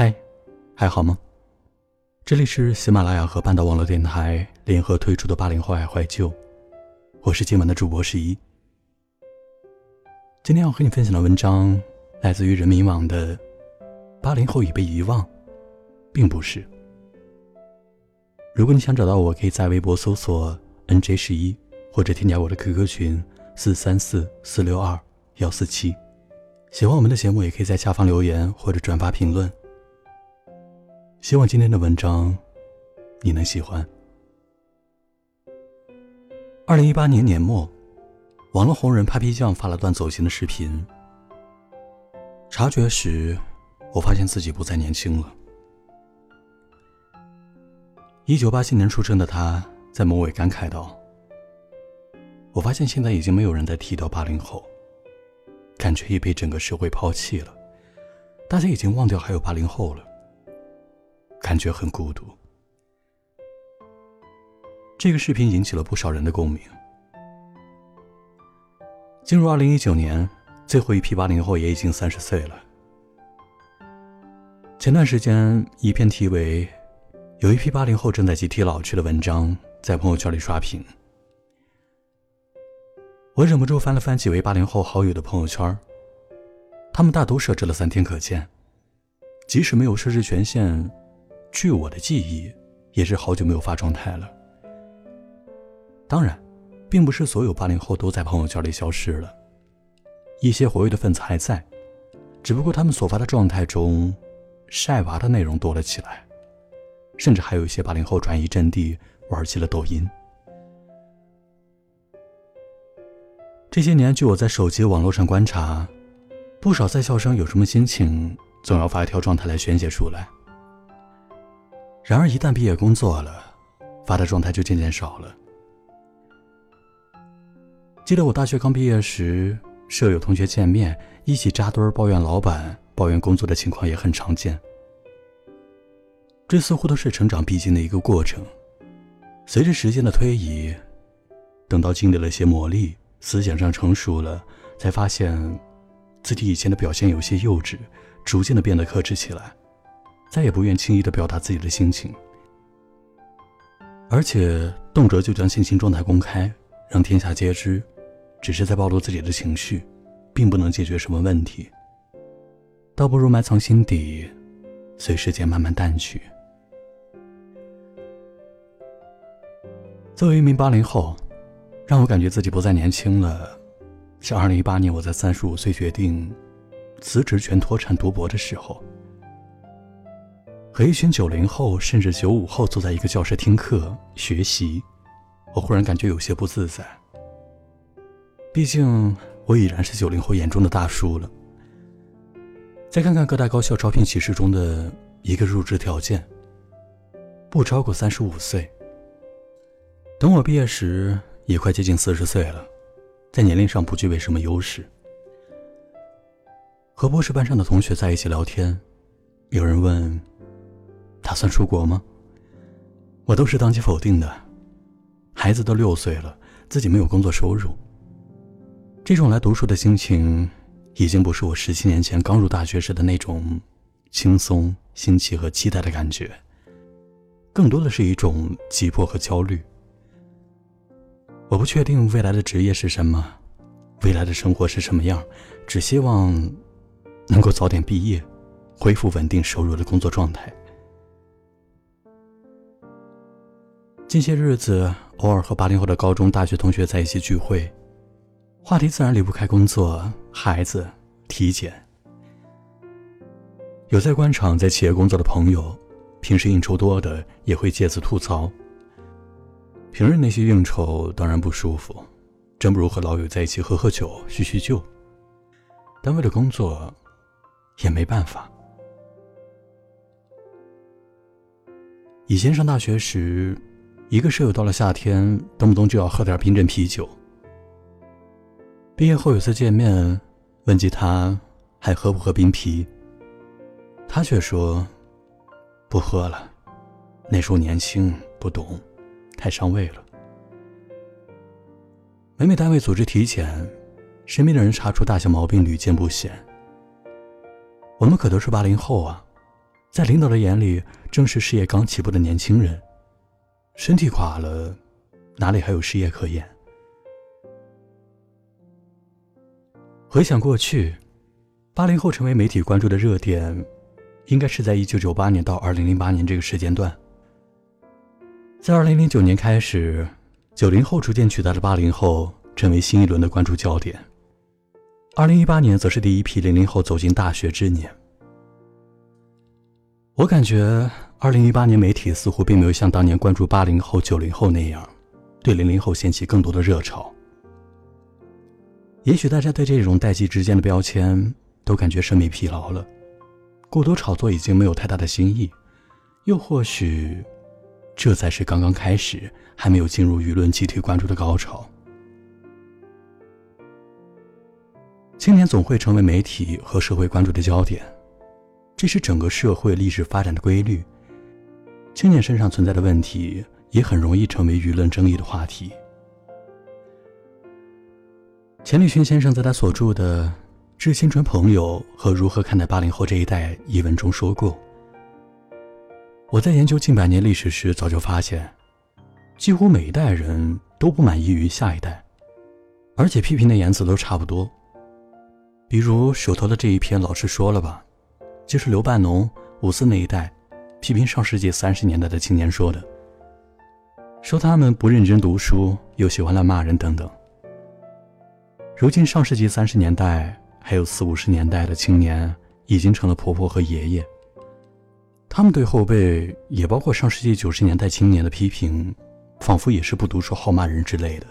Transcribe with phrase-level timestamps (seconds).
[0.00, 0.14] 嗨，
[0.76, 1.18] 还好吗？
[2.24, 6.32] 这里是喜马拉雅和半岛网络电台联合推出的八零后爱怀旧，
[7.22, 8.38] 我是今晚的主播十一。
[10.44, 11.76] 今天要和你分享的文章
[12.20, 13.36] 来自于人民网的
[14.22, 15.28] 《八零后已被遗忘，
[16.12, 16.60] 并不是》。
[18.54, 20.56] 如果你想找到我，可以在微博搜索
[20.86, 21.56] “nj 十一”
[21.92, 23.20] 或者添加我的 QQ 群
[23.56, 24.96] 四三四四六二
[25.38, 25.92] 幺四七。
[26.70, 29.52] 喜欢我们的节目，也可以在下方留言或者转发评论。
[31.20, 32.36] 希望今天的文章
[33.22, 33.86] 你能喜欢。
[36.64, 37.68] 二零一八年年末，
[38.52, 40.86] 网络红人 Papi 酱发了段走心的视频。
[42.48, 43.36] 察觉时，
[43.92, 45.34] 我发现自己不再年轻了。
[48.24, 50.96] 一九八七年出生的他，在末尾感慨道
[52.52, 54.64] ：“我发现现在已经没有人再提到八零后。”
[55.76, 57.54] 感觉已被整个社会抛弃了，
[58.48, 60.04] 大家已经忘掉还有八零后了，
[61.40, 62.26] 感觉很孤独。
[64.98, 66.60] 这个视频引起了不少人的共鸣。
[69.22, 70.28] 进入二零一九年，
[70.66, 72.60] 最后一批八零后也已经三十岁了。
[74.78, 76.66] 前段时间，一篇题为
[77.40, 80.84] “有一批八零后正在集体老去”的文章在朋友圈里刷屏。
[83.34, 85.76] 我忍不住翻了翻几位八零后好友的朋友圈，
[86.92, 88.48] 他们大都设置了三天可见，
[89.46, 90.90] 即使没有设置权限，
[91.60, 92.48] 据我的记忆，
[92.92, 94.30] 也是好久没有发状态了。
[96.06, 96.40] 当然，
[96.88, 99.34] 并不是所有八零后都在朋友圈里消失了，
[100.40, 101.60] 一些活跃的分子还在，
[102.44, 104.14] 只不过他们所发的状态中，
[104.68, 106.24] 晒娃的内容多了起来，
[107.16, 108.96] 甚至还有一些八零后转移阵地，
[109.28, 110.08] 玩起了抖音。
[113.68, 115.88] 这些年，据我在手机网络上观察，
[116.60, 120.28] 不少在校生有什么心情，总要发一条状态来宣泄出来。
[122.04, 123.54] 然而，一旦毕业工作了，
[124.06, 125.34] 发的状态就渐渐少了。
[128.04, 134.58] 记得我大学刚毕业时，舍友同学见面一起扎堆抱怨老板、抱怨工作的情况也很常见。
[136.48, 138.42] 这似乎都是成长必经的一个过程。
[139.44, 140.74] 随着时间的推移，
[141.68, 142.94] 等到经历了些磨砺。
[143.20, 144.44] 思想上成熟了，
[144.78, 145.36] 才发现
[146.22, 147.76] 自己以前的表现有些幼稚，
[148.24, 149.52] 逐渐的变得克制起来，
[150.30, 152.14] 再也不愿轻易的表达自己的心情，
[154.10, 156.52] 而且动辄就将心情状态公开，
[156.90, 157.82] 让天下皆知，
[158.40, 159.82] 只是在暴露自己的情绪，
[160.34, 161.70] 并不能解决什么问题，
[162.94, 164.28] 倒不如埋藏心底，
[164.96, 166.20] 随时间慢慢淡去。
[170.14, 171.16] 作为一名八零后。
[171.86, 173.58] 让我感觉自己不再年轻了，
[174.20, 176.30] 是二零一八年我在三十五岁决定
[177.00, 178.84] 辞职全脱产读博的时候，
[180.78, 184.80] 和一群九零后甚至九五后坐在一个教室听课学习，
[185.52, 186.86] 我忽然感觉有些不自在。
[188.54, 191.28] 毕竟我已然是九零后眼中的大叔了。
[192.88, 194.88] 再看看各大高校招聘启事中的
[195.22, 196.24] 一个入职条件，
[197.50, 198.70] 不超过三十五岁。
[200.20, 201.18] 等我毕业时。
[201.46, 202.62] 也快接近四十岁了，
[203.32, 204.86] 在年龄上不具备什么优势。
[206.94, 208.78] 和博士班上的同学在一起聊天，
[209.48, 210.20] 有人问
[211.22, 212.02] ：“打算出国吗？”
[213.24, 214.30] 我都是当即否定的。
[215.34, 216.36] 孩子都六岁了，
[216.68, 217.70] 自己没有工作收入。
[219.04, 220.48] 这种来读书的心情，
[220.94, 223.60] 已经不是我十七年前刚入大学时的那种
[224.10, 226.30] 轻松、新奇和期待的感觉，
[227.52, 229.60] 更多的是一种急迫和焦虑。
[231.48, 233.24] 我不确定未来的职业是什么，
[234.02, 235.22] 未来的生活是什么样，
[235.66, 236.34] 只希望
[237.28, 238.22] 能够早点毕业，
[238.78, 240.52] 恢复稳定收入的工作状态。
[244.08, 247.70] 近些日子，偶尔和八零后的高中、大学同学在一起聚会，
[248.62, 250.88] 话题自然离不开工作、孩子、
[251.28, 251.86] 体检。
[253.90, 255.78] 有在官场、在企业工作的朋友，
[256.22, 258.50] 平时应酬多的也会借此吐槽。
[259.92, 262.02] 平日那些应酬当然不舒服，
[262.58, 264.82] 真不如和老友在一起喝喝酒、叙叙旧。
[266.02, 266.90] 但为了工作，
[267.82, 268.50] 也没办法。
[272.26, 273.56] 以前上大学时，
[274.10, 277.06] 一个舍友到了夏天，动不动就要喝点冰镇啤酒。
[278.96, 280.18] 毕业后有次见面，
[280.64, 281.38] 问及他
[281.78, 282.86] 还喝不喝冰啤，
[284.08, 284.86] 他却说
[285.90, 286.50] 不喝了，
[287.28, 288.80] 那时候年轻不懂。
[289.36, 290.02] 太伤胃了。
[292.36, 293.46] 每每单位组织体检，
[294.26, 296.32] 身边的人查出大小毛病屡见不鲜。
[298.00, 299.22] 我们可都是八零后啊，
[299.92, 302.80] 在领导的眼里，正是事业刚起步的年轻人，
[303.78, 304.74] 身体垮了，
[305.36, 306.44] 哪里还有事业可言？
[310.08, 310.96] 回想过去，
[311.74, 313.64] 八零后成为媒体关注的热点，
[314.26, 316.92] 应该是在一九九八年到二零零八年这个时间段。
[318.60, 320.04] 在二零零九年开始，
[320.56, 323.96] 九零后逐渐取代了八零后，成为新一轮的关注焦点。
[325.14, 327.88] 二零一八年则是第一批零零后走进大学之年。
[330.18, 334.84] 我感觉，二零一八年媒体似乎并没有像当年关注八零后、九零后那样，
[335.44, 337.14] 对零零后掀起更多的热潮。
[339.04, 341.32] 也许大家对这种代际之间的标签
[341.62, 342.84] 都感觉审美疲劳了，
[343.70, 345.48] 过多炒作已经没有太大的新意，
[346.24, 347.24] 又或许，
[347.94, 351.64] 这才是刚刚开始，还没有进入舆论集体关注的高潮。
[355.16, 357.80] 青年总会成为媒体和社会关注的焦点。
[358.78, 360.80] 这是整个社会历史发展的规律。
[361.94, 365.72] 青年身上存在的问题，也很容易成为舆论争议的话题。
[368.62, 370.26] 钱理勋先生在他所著的
[370.78, 374.56] 《致青春朋友和如何看待八零后这一代》一文中说过
[376.30, 378.48] ：“我在研究近百年历史时，早就发现，
[379.36, 382.00] 几乎每一代人都不满意于下一代，
[382.96, 384.48] 而且批评的言辞都差不多。
[385.66, 387.84] 比如手头的这一篇，老实说了吧。”
[388.48, 389.28] 就是刘半农、
[389.60, 390.32] 五四那一代，
[390.80, 392.82] 批评上世纪三十年代的青年说的，
[394.22, 397.08] 说他们不认真读书，又喜欢乱骂人等等。
[398.74, 402.34] 如今上世纪三十年代还有四五十年代的青年，
[402.64, 404.06] 已经成了婆婆和爷爷，
[405.28, 408.94] 他们对后辈，也包括上世纪九十年代青年的批评，
[409.40, 411.26] 仿佛也是不读书好骂人之类的。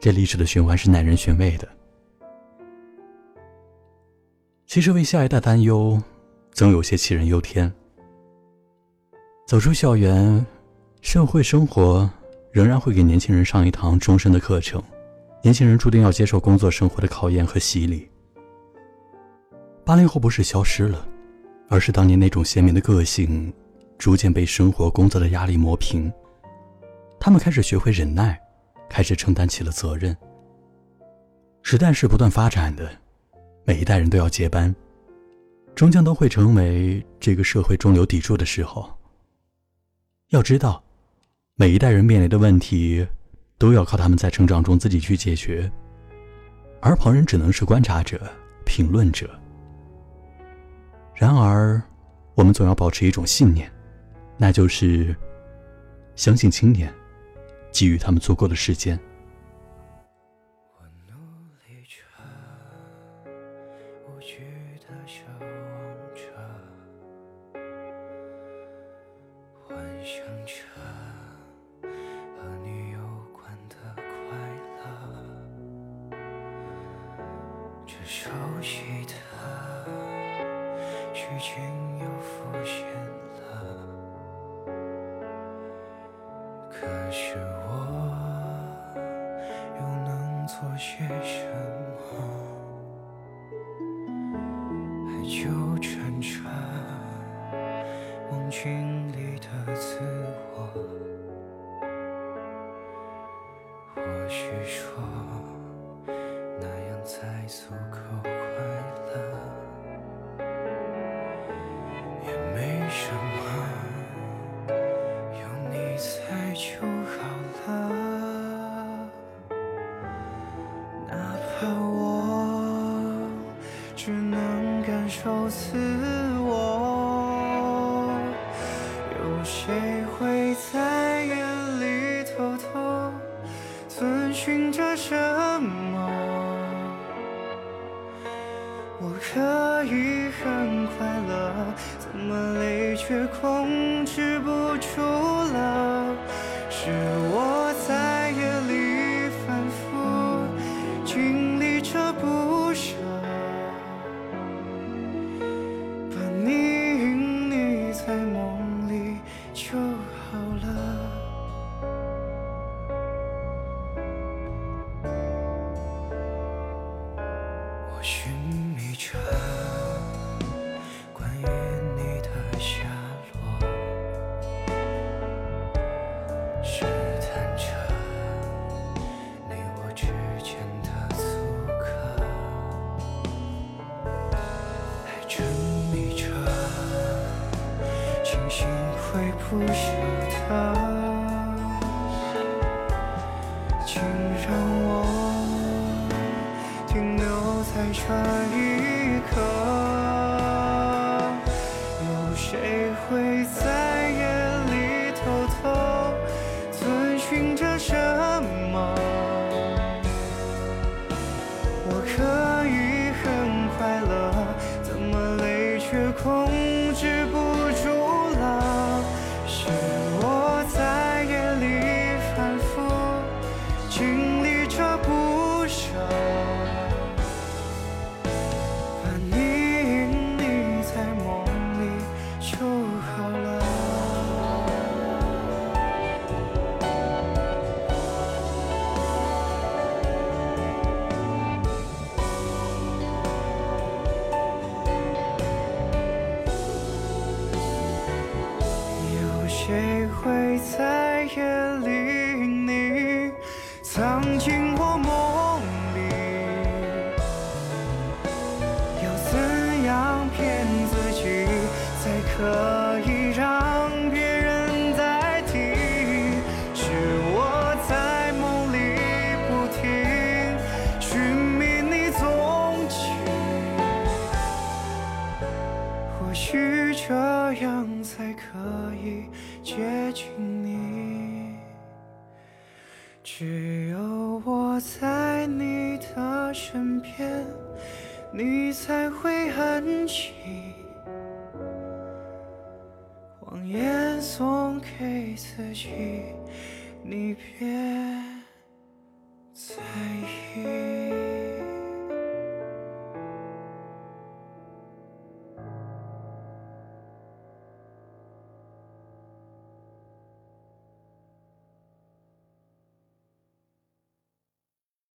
[0.00, 1.68] 这历史的循环是耐人寻味的。
[4.66, 6.02] 其实为下一代担忧，
[6.52, 7.72] 总有些杞人忧天。
[9.46, 10.44] 走出校园，
[11.00, 12.10] 社会生活
[12.50, 14.82] 仍然会给年轻人上一堂终身的课程。
[15.42, 18.10] 年轻人注定要接受工作生活的考验和洗礼。
[19.84, 21.06] 八零后不是消失了，
[21.68, 23.52] 而是当年那种鲜明的个性，
[23.98, 26.10] 逐渐被生活工作的压力磨平。
[27.20, 28.40] 他们开始学会忍耐，
[28.88, 30.16] 开始承担起了责任。
[31.62, 33.03] 时代是不断发展的。
[33.66, 34.74] 每一代人都要接班，
[35.74, 38.92] 终将都会成为这个社会中流砥柱的时候。
[40.28, 40.84] 要知道，
[41.54, 43.06] 每一代人面临的问题，
[43.56, 45.70] 都要靠他们在成长中自己去解决，
[46.82, 48.20] 而旁人只能是观察者、
[48.66, 49.30] 评论者。
[51.14, 51.80] 然而，
[52.34, 53.72] 我们总要保持一种信念，
[54.36, 55.16] 那就是
[56.16, 56.92] 相信青年，
[57.72, 59.00] 给予他们足够的时间。
[64.26, 64.38] 知
[64.80, 65.44] 的守望
[66.14, 66.22] 者
[69.52, 70.64] 幻想着
[72.34, 72.98] 和你有
[73.34, 74.02] 关的快
[74.78, 74.82] 乐。
[77.84, 78.30] 这熟
[78.62, 79.12] 悉的
[81.12, 81.62] 剧情
[81.98, 82.82] 又浮现
[83.34, 83.44] 了
[86.70, 87.36] 可是
[87.68, 87.70] 我
[89.78, 91.44] 又能做些什
[92.16, 92.43] 么？
[134.34, 135.14] 寻着什
[135.62, 136.10] 么？
[139.00, 141.32] 我可以很快乐，
[142.00, 146.16] 怎么泪却控制不住了？
[146.68, 146.90] 是
[189.54, 189.92] 不舍
[190.48, 191.03] 得
[223.96, 225.86] 经历着不舍，
[229.04, 230.42] 把你隐匿
[230.82, 231.24] 在梦
[231.78, 231.82] 里
[232.40, 232.56] 就
[232.98, 233.62] 好了。
[249.14, 249.16] 有
[249.48, 251.38] 谁会在夜
[251.86, 251.93] 里？
[294.24, 295.90] 送给自己
[297.02, 297.68] 你别
[299.52, 299.74] 再